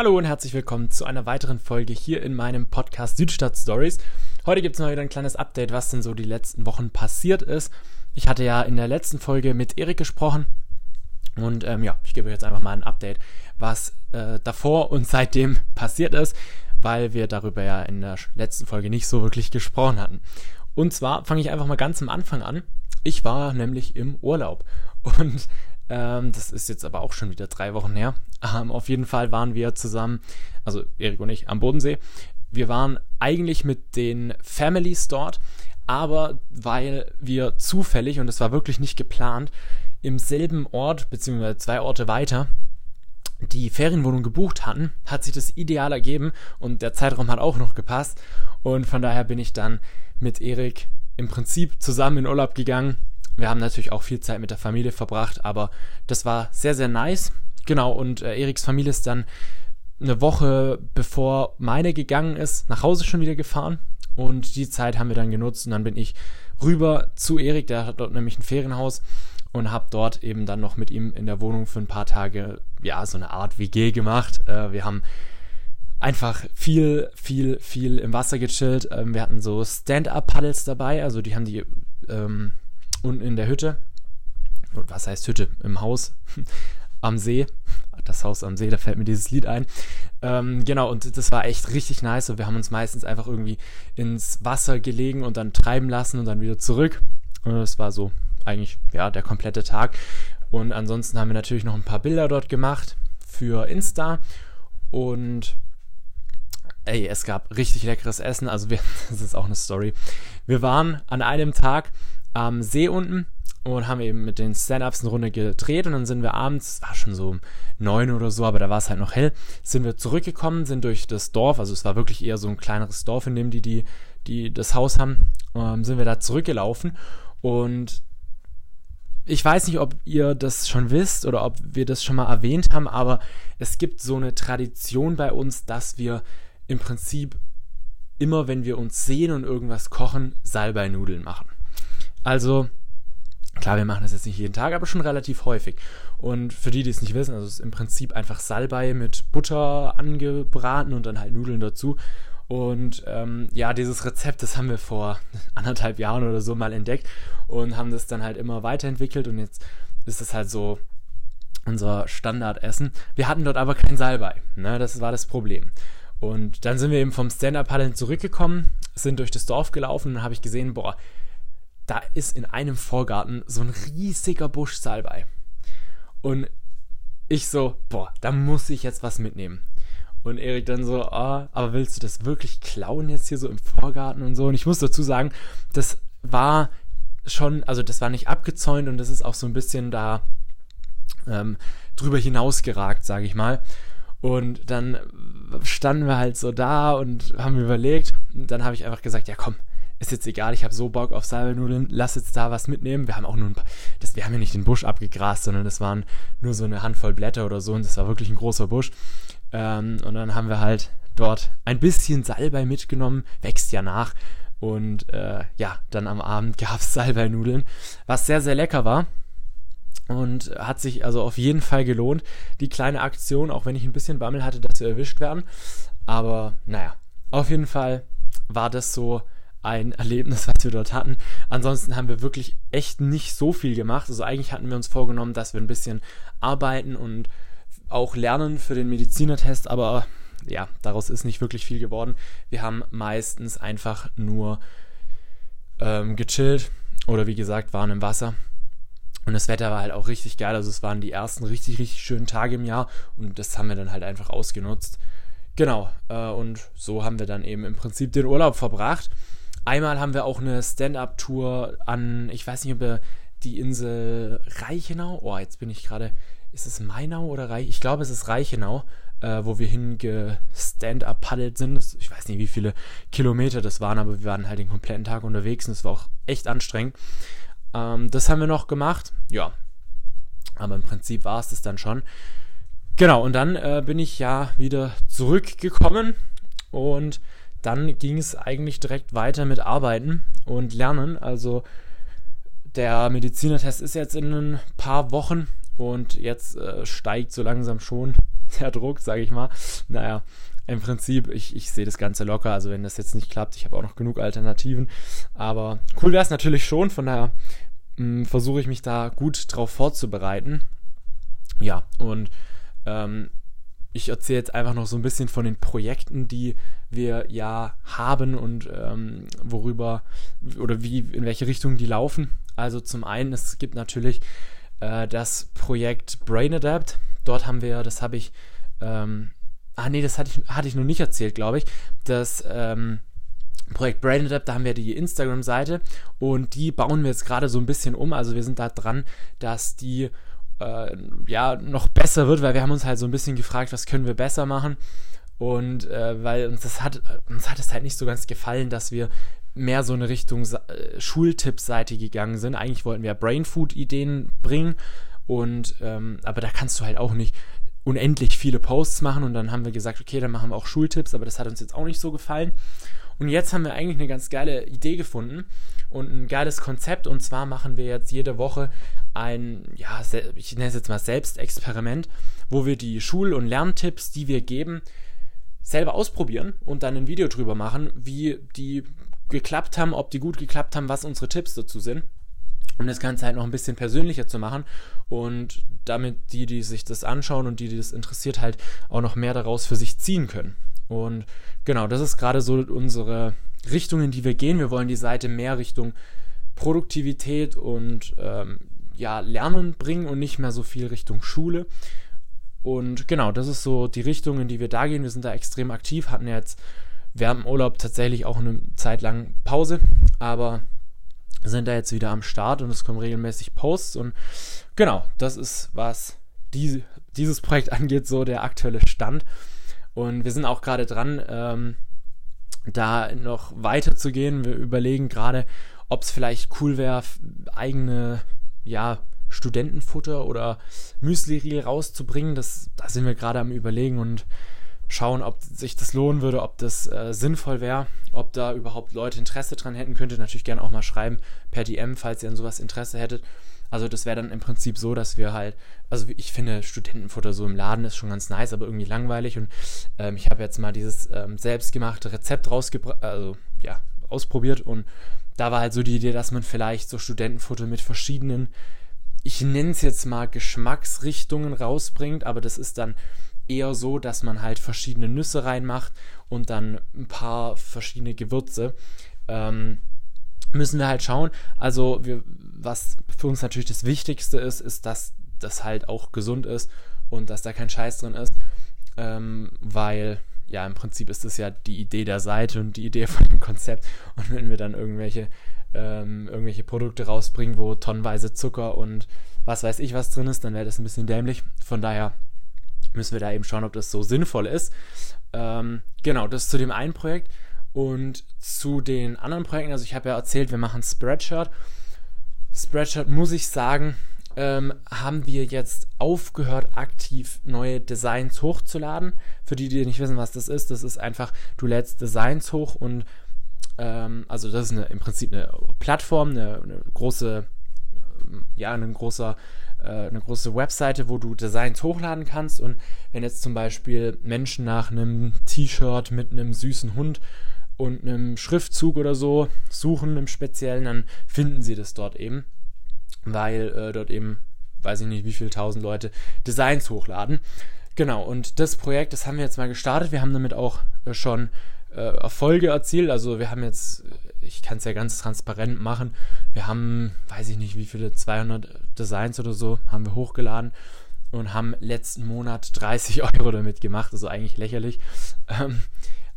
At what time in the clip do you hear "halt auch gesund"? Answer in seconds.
475.64-476.46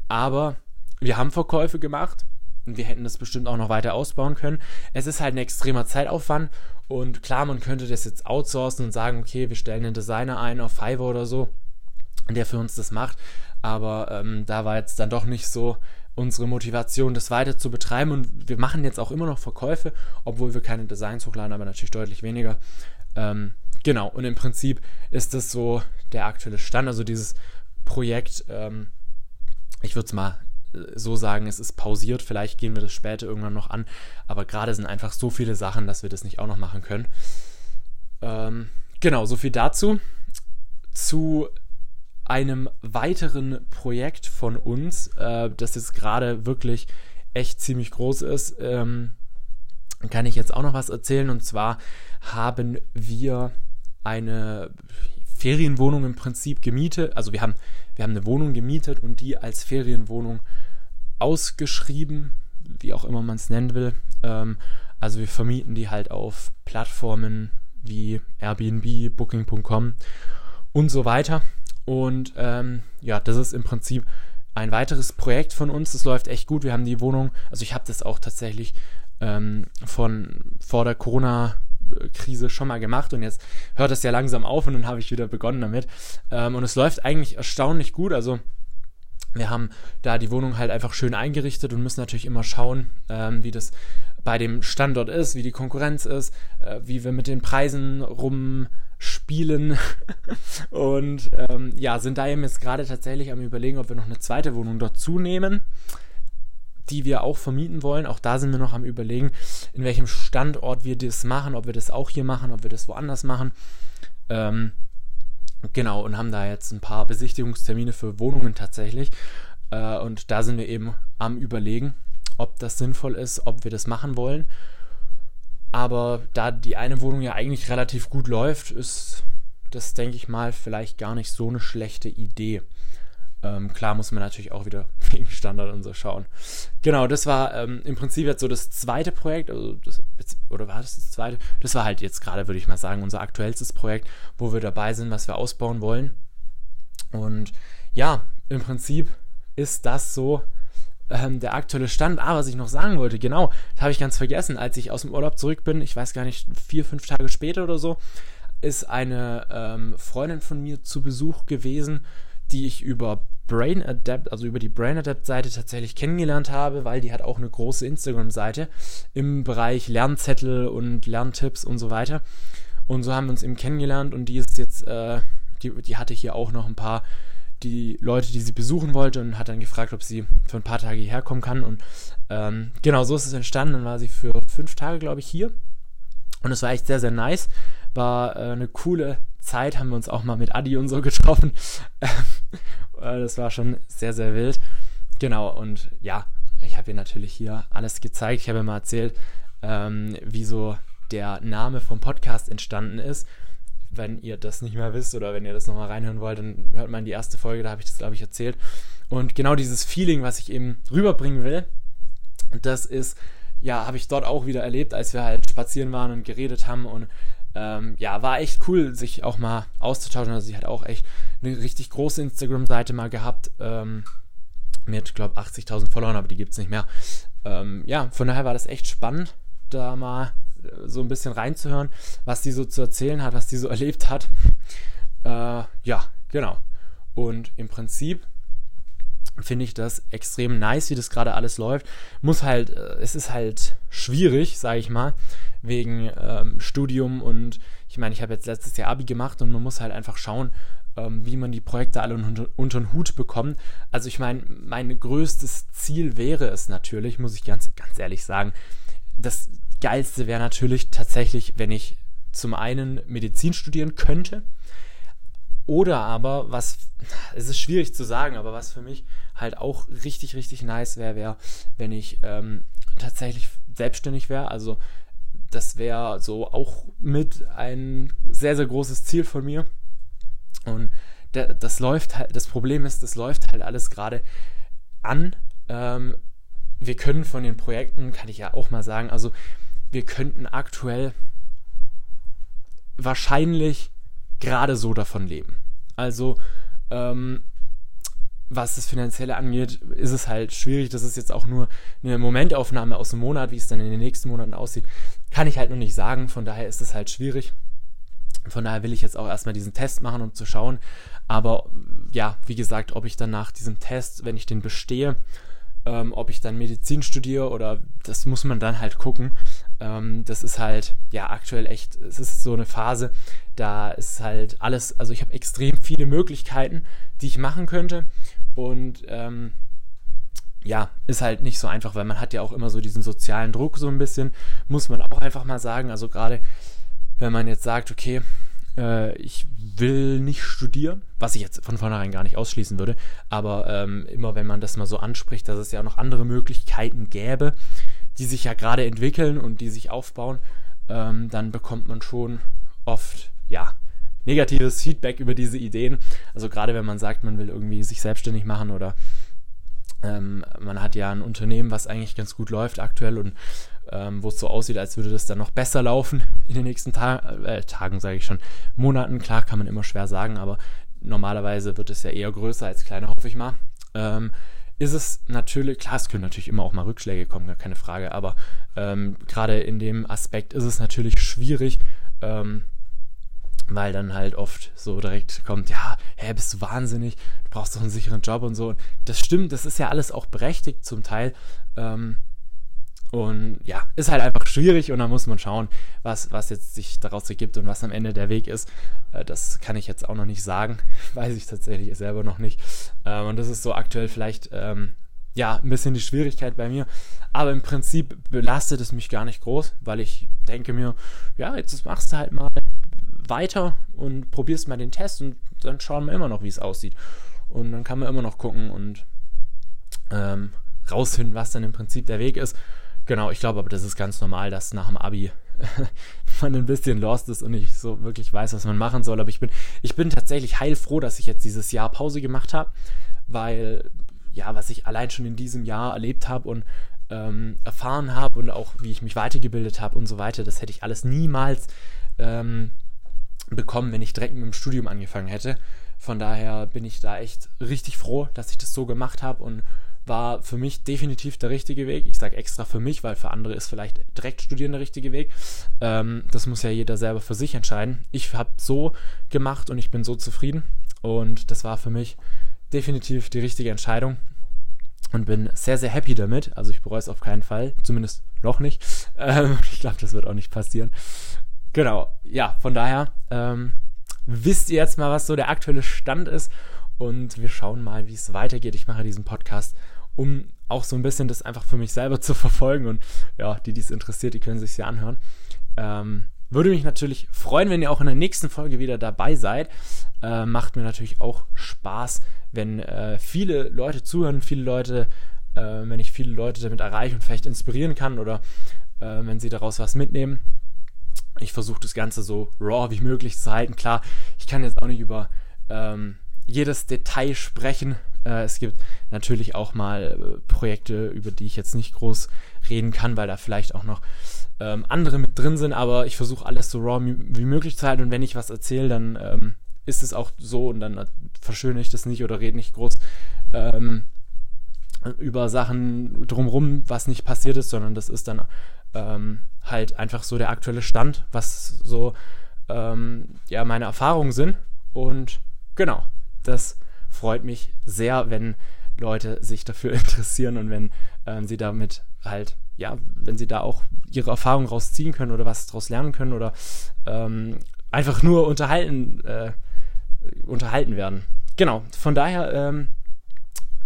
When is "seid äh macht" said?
489.35-490.75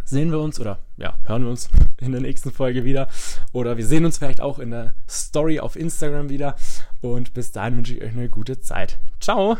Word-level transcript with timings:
sehen 0.05 0.31
wir 0.31 0.39
uns 0.39 0.59
oder 0.59 0.79
ja, 0.97 1.17
hören 1.25 1.43
wir 1.43 1.49
uns 1.49 1.69
in 1.99 2.11
der 2.11 2.21
nächsten 2.21 2.51
Folge 2.51 2.83
wieder. 2.83 3.07
Oder 3.51 3.77
wir 3.77 3.85
sehen 3.85 4.05
uns 4.05 4.17
vielleicht 4.17 4.41
auch 4.41 4.59
in 4.59 4.71
der 4.71 4.93
Story 5.09 5.59
auf 5.59 5.75
Instagram 5.75 6.29
wieder. 6.29 6.55
Und 7.01 7.33
bis 7.33 7.51
dahin 7.51 7.77
wünsche 7.77 7.95
ich 7.95 8.01
euch 8.01 8.11
eine 8.11 8.29
gute 8.29 8.59
Zeit. 8.59 8.97
Ciao! 9.19 9.57